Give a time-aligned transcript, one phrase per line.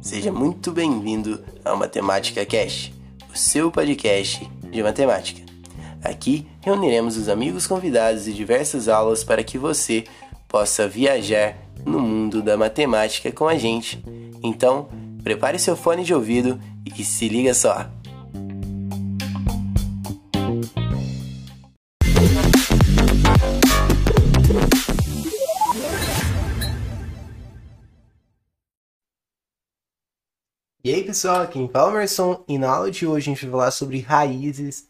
[0.00, 2.92] Seja muito bem-vindo ao Matemática Cash,
[3.32, 5.42] o seu podcast de matemática.
[6.02, 10.04] Aqui reuniremos os amigos convidados e diversas aulas para que você
[10.46, 14.04] possa viajar no mundo da matemática com a gente.
[14.42, 14.88] Então,
[15.22, 16.60] prepare seu fone de ouvido
[16.96, 17.90] e se liga só!
[30.84, 33.52] E aí pessoal, aqui em fala Emerson e na aula de hoje a gente vai
[33.52, 34.86] falar sobre raízes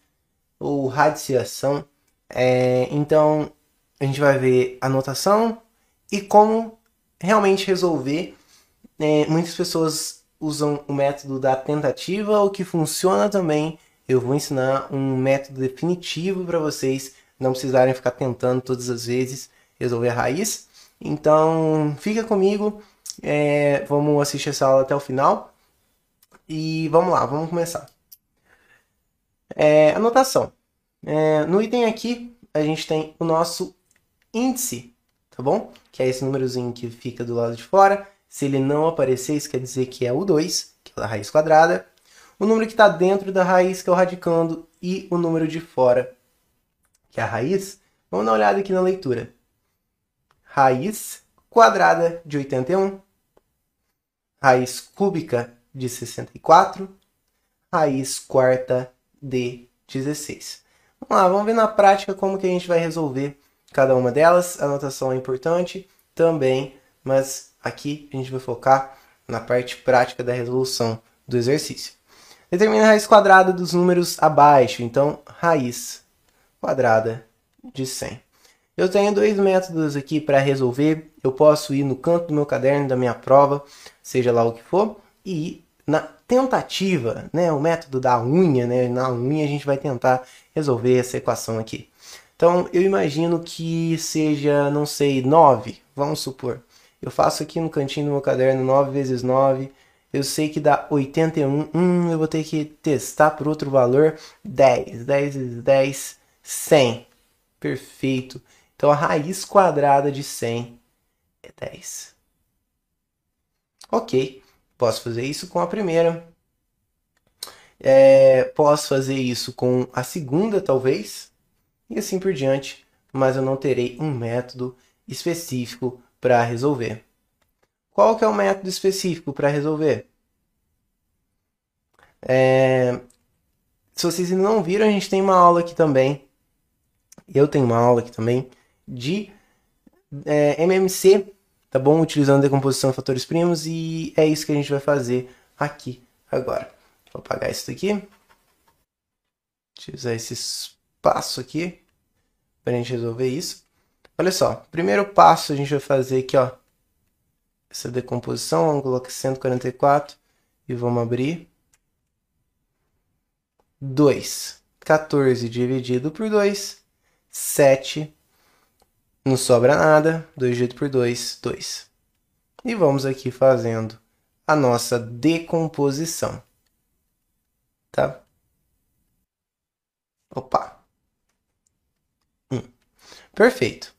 [0.58, 1.84] ou radiciação.
[2.28, 3.52] É, então
[4.00, 5.62] a gente vai ver a notação
[6.10, 6.76] e como
[7.20, 8.36] realmente resolver.
[8.98, 13.78] É, muitas pessoas usam o método da tentativa, o que funciona também.
[14.08, 19.48] Eu vou ensinar um método definitivo para vocês não precisarem ficar tentando todas as vezes
[19.78, 20.66] resolver a raiz.
[21.00, 22.82] Então fica comigo,
[23.22, 25.53] é, vamos assistir essa aula até o final.
[26.48, 27.88] E vamos lá, vamos começar.
[29.54, 30.52] É, anotação.
[31.04, 33.74] É, no item aqui, a gente tem o nosso
[34.32, 34.94] índice,
[35.30, 35.72] tá bom?
[35.92, 38.08] Que é esse númerozinho que fica do lado de fora.
[38.28, 41.30] Se ele não aparecer, isso quer dizer que é o 2, que é a raiz
[41.30, 41.86] quadrada.
[42.38, 45.60] O número que está dentro da raiz, que é o radicando, e o número de
[45.60, 46.16] fora,
[47.10, 47.80] que é a raiz.
[48.10, 49.32] Vamos dar uma olhada aqui na leitura.
[50.42, 53.00] Raiz quadrada de 81.
[54.42, 56.88] Raiz cúbica de 64,
[57.72, 60.62] raiz quarta de 16.
[61.00, 63.38] Vamos lá, vamos ver na prática como que a gente vai resolver
[63.72, 64.60] cada uma delas.
[64.62, 70.32] A anotação é importante também, mas aqui a gente vai focar na parte prática da
[70.32, 71.92] resolução do exercício.
[72.50, 76.04] Determina a raiz quadrada dos números abaixo, então raiz
[76.60, 77.26] quadrada
[77.72, 78.22] de 100.
[78.76, 81.12] Eu tenho dois métodos aqui para resolver.
[81.22, 83.64] Eu posso ir no canto do meu caderno da minha prova,
[84.02, 89.10] seja lá o que for, e na tentativa, né, o método da unha, né, na
[89.12, 90.22] unha a gente vai tentar
[90.54, 91.88] resolver essa equação aqui.
[92.36, 96.60] Então, eu imagino que seja, não sei, 9, vamos supor.
[97.00, 99.70] Eu faço aqui no cantinho do meu caderno 9 vezes 9,
[100.12, 105.04] eu sei que dá 81, hum, eu vou ter que testar por outro valor, 10,
[105.04, 107.06] 10 vezes 10, 100.
[107.58, 108.40] Perfeito.
[108.76, 110.78] Então, a raiz quadrada de 100
[111.42, 112.14] é 10.
[113.90, 114.43] Ok.
[114.84, 116.28] Posso fazer isso com a primeira.
[117.80, 121.32] É, posso fazer isso com a segunda, talvez.
[121.88, 122.84] E assim por diante.
[123.10, 124.76] Mas eu não terei um método
[125.08, 127.02] específico para resolver.
[127.92, 130.06] Qual que é o método específico para resolver?
[132.20, 133.00] É,
[133.94, 136.28] se vocês ainda não viram, a gente tem uma aula aqui também.
[137.34, 138.50] Eu tenho uma aula aqui também
[138.86, 139.32] de
[140.26, 141.33] é, MMC
[141.74, 142.00] tá bom?
[142.00, 146.00] Utilizando decomposição de fatores primos e é isso que a gente vai fazer aqui
[146.30, 146.72] agora.
[147.12, 148.00] Vou apagar isso daqui.
[149.76, 151.82] Utilizar esse espaço aqui
[152.62, 153.66] para a gente resolver isso.
[154.16, 156.52] Olha só, primeiro passo a gente vai fazer aqui, ó,
[157.68, 160.16] essa decomposição, vamos colocar 144
[160.68, 161.50] e vamos abrir
[163.80, 164.62] 2.
[164.78, 166.84] 14 dividido por 2,
[167.32, 168.14] 7
[169.24, 171.86] não sobra nada, 2 dividido por 2, 2.
[172.64, 173.98] E vamos aqui fazendo
[174.46, 176.42] a nossa decomposição.
[177.90, 178.20] Tá?
[180.34, 180.78] Opa.
[182.50, 182.62] Hum.
[183.34, 183.94] Perfeito.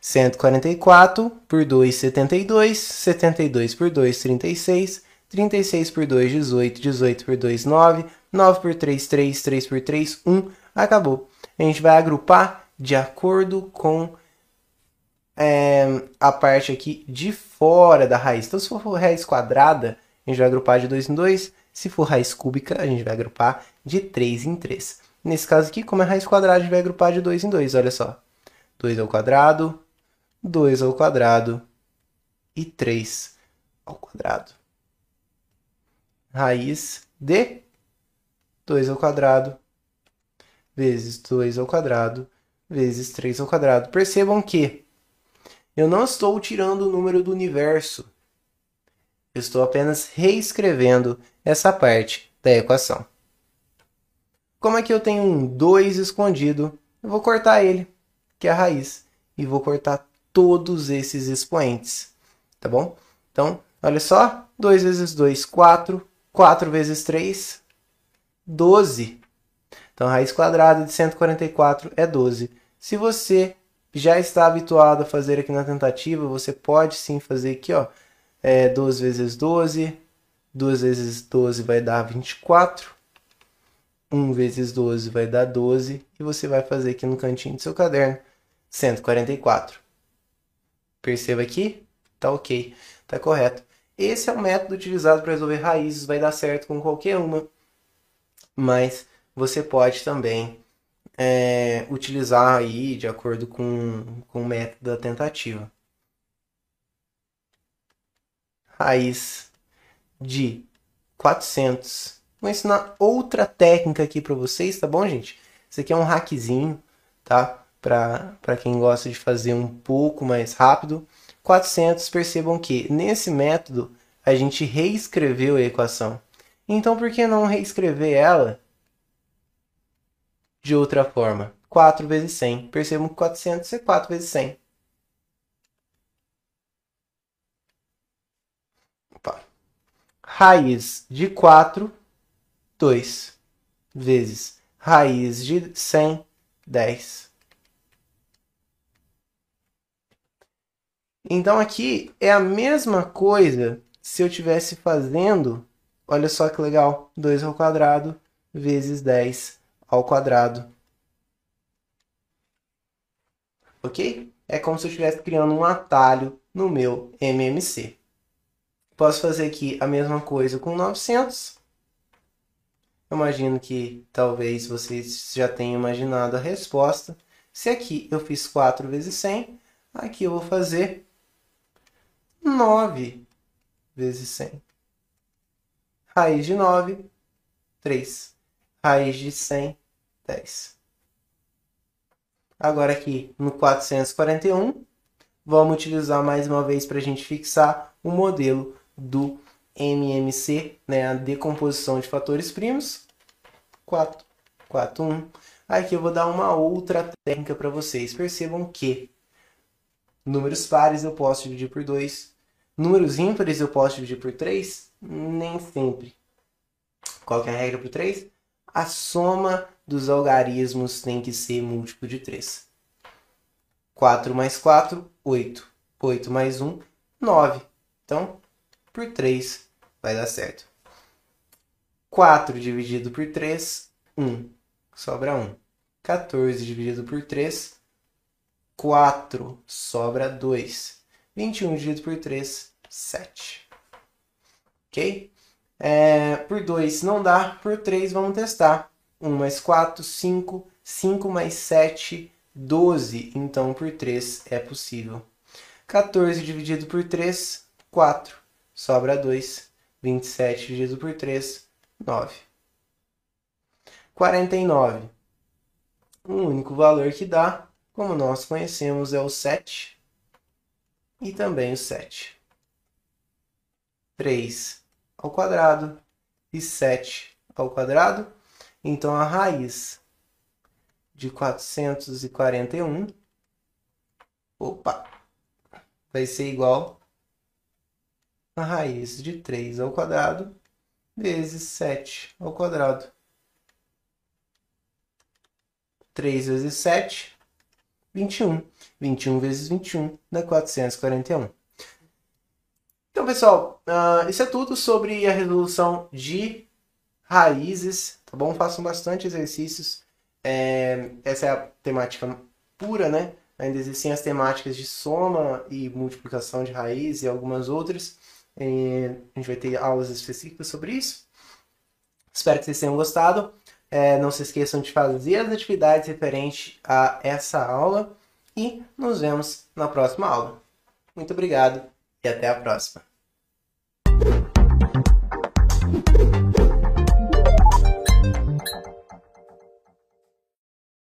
[0.00, 2.78] 144 por 2, 72.
[2.78, 5.02] 72 por 2, 36.
[5.28, 6.80] 36 por 2, 18.
[6.80, 8.06] 18 por 2, 9.
[8.32, 9.42] 9 por 3, 3.
[9.42, 10.50] 3 por 3, 1.
[10.74, 11.30] Acabou.
[11.58, 14.16] A gente vai agrupar de acordo com
[15.36, 18.46] é, a parte aqui de fora da raiz.
[18.46, 21.52] Então, se for raiz quadrada, a gente vai agrupar de 2 em 2.
[21.72, 25.00] Se for raiz cúbica, a gente vai agrupar de 3 em 3.
[25.24, 27.74] Nesse caso aqui, como é raiz quadrada, a gente vai agrupar de 2 em 2.
[27.74, 28.22] Olha só.
[28.78, 29.80] 2 ao quadrado,
[30.42, 31.62] 2 ao quadrado
[32.54, 33.36] e 3
[33.86, 34.52] ao quadrado.
[36.34, 37.62] Raiz de
[38.66, 39.56] 2 ao quadrado
[40.74, 42.28] vezes 2 ao quadrado
[42.68, 43.90] vezes 3 ao quadrado.
[43.90, 44.81] Percebam que
[45.76, 48.04] eu não estou tirando o número do universo.
[49.34, 53.06] Eu estou apenas reescrevendo essa parte da equação.
[54.60, 56.78] Como é que eu tenho um 2 escondido?
[57.02, 57.88] Eu vou cortar ele,
[58.38, 59.04] que é a raiz,
[59.36, 62.12] e vou cortar todos esses expoentes,
[62.60, 62.96] tá bom?
[63.32, 67.62] Então, olha só, 2 vezes 2, 4, 4 vezes 3,
[68.46, 69.20] 12.
[69.94, 72.50] Então, a raiz quadrada de 144 é 12.
[72.78, 73.56] Se você
[73.92, 77.88] já está habituado a fazer aqui na tentativa, você pode sim fazer aqui, ó,
[78.42, 79.98] é, 12 vezes 12,
[80.54, 82.94] 2 vezes 12 vai dar 24,
[84.10, 87.74] 1 vezes 12 vai dar 12, e você vai fazer aqui no cantinho do seu
[87.74, 88.18] caderno,
[88.70, 89.80] 144.
[91.02, 91.86] Perceba aqui,
[92.18, 92.74] tá ok,
[93.06, 93.62] tá correto.
[93.98, 97.46] Esse é o método utilizado para resolver raízes, vai dar certo com qualquer uma,
[98.56, 100.61] mas você pode também
[101.16, 105.70] é, utilizar aí de acordo com, com o método da tentativa.
[108.78, 109.50] Raiz
[110.20, 110.64] de
[111.16, 112.20] 400.
[112.40, 115.38] Vou ensinar outra técnica aqui para vocês, tá bom, gente?
[115.70, 116.82] Isso aqui é um hackzinho,
[117.24, 117.64] tá?
[117.80, 121.06] Para quem gosta de fazer um pouco mais rápido.
[121.42, 123.92] 400, percebam que nesse método
[124.24, 126.20] a gente reescreveu a equação.
[126.68, 128.60] Então, por que não reescrever ela
[130.62, 131.52] de outra forma?
[131.68, 132.68] 4 vezes 100.
[132.68, 134.58] Percebam que 400 é 4 vezes 100.
[139.14, 139.40] Opa.
[140.22, 141.92] Raiz de 4,
[142.78, 143.38] 2.
[143.94, 146.26] Vezes raiz de 100,
[146.66, 147.30] 10.
[151.30, 155.66] Então aqui é a mesma coisa se eu estivesse fazendo,
[156.06, 158.20] olha só que legal, 2 ao quadrado
[158.52, 159.61] vezes 10
[159.92, 160.74] ao quadrado.
[163.82, 164.32] Ok?
[164.48, 167.98] É como se eu estivesse criando um atalho no meu MMC.
[168.96, 171.58] Posso fazer aqui a mesma coisa com 900.
[173.10, 177.14] Eu imagino que talvez vocês já tenham imaginado a resposta.
[177.52, 179.60] Se aqui eu fiz 4 vezes 100,
[179.92, 181.06] aqui eu vou fazer
[182.42, 183.22] 9
[183.94, 184.62] vezes 100.
[186.16, 187.10] Raiz de 9,
[187.82, 188.34] 3.
[188.82, 189.76] Raiz de 100,
[190.26, 190.76] 10.
[192.58, 194.84] Agora aqui no 441,
[195.44, 199.40] vamos utilizar mais uma vez para a gente fixar o modelo do
[199.74, 203.06] MMC, né, a decomposição de fatores primos.
[203.84, 204.24] 4,
[204.68, 205.28] 4, 1.
[205.68, 208.14] Aqui eu vou dar uma outra técnica para vocês.
[208.14, 209.10] Percebam que
[210.24, 212.32] números pares eu posso dividir por 2.
[212.76, 214.90] Números ímpares eu posso dividir por 3?
[215.00, 216.14] Nem sempre.
[217.24, 218.26] Qual é a regra por 3?
[218.66, 222.66] A soma dos algarismos tem que ser múltiplo de 3.
[223.94, 225.68] 4 mais 4, 8.
[226.00, 226.80] 8 mais 1,
[227.20, 227.60] 9.
[228.04, 228.40] Então,
[228.92, 229.68] por 3
[230.02, 230.66] vai dar certo.
[232.10, 234.50] 4 dividido por 3, 1.
[234.94, 235.54] Sobra 1.
[236.02, 237.80] 14 dividido por 3,
[238.76, 239.62] 4.
[239.66, 241.00] Sobra 2.
[241.34, 243.68] 21 dividido por 3, 7.
[244.88, 245.32] Ok?
[245.78, 248.91] É, por 2 não dá, por 3 vamos testar.
[249.22, 250.68] 1 mais 4, 5.
[250.82, 253.32] 5 mais 7, 12.
[253.34, 255.24] Então, por 3 é possível.
[255.86, 258.36] 14 dividido por 3, 4.
[258.74, 259.70] Sobra 2.
[260.02, 261.68] 27 dividido por 3,
[262.04, 262.34] 9.
[264.14, 265.08] 49.
[266.24, 269.96] O único valor que dá, como nós conhecemos, é o 7
[271.20, 272.36] e também o 7.
[274.16, 274.82] 3
[275.16, 276.00] ao quadrado
[276.52, 278.26] e 7 ao quadrado.
[278.84, 280.00] Então, a raiz
[281.14, 283.06] de 441
[284.58, 285.04] opa,
[286.12, 287.00] vai ser igual
[288.56, 290.54] a raiz de 3 ao quadrado
[291.16, 293.10] vezes 7 ao quadrado.
[296.14, 297.36] 3 vezes 7,
[298.12, 298.62] 21.
[299.00, 301.48] 21 vezes 21 dá 441.
[303.10, 306.66] Então, pessoal, uh, isso é tudo sobre a resolução de
[307.22, 308.54] raízes, Tá bom?
[308.54, 310.00] Façam bastante exercícios.
[310.42, 312.34] É, essa é a temática
[312.78, 313.34] pura, né?
[313.58, 318.16] Ainda existem as temáticas de soma e multiplicação de raiz e algumas outras.
[318.58, 321.26] E a gente vai ter aulas específicas sobre isso.
[322.32, 323.52] Espero que vocês tenham gostado.
[323.90, 328.16] É, não se esqueçam de fazer as atividades referentes a essa aula.
[328.56, 330.62] E nos vemos na próxima aula.
[331.14, 331.82] Muito obrigado
[332.24, 333.02] e até a próxima.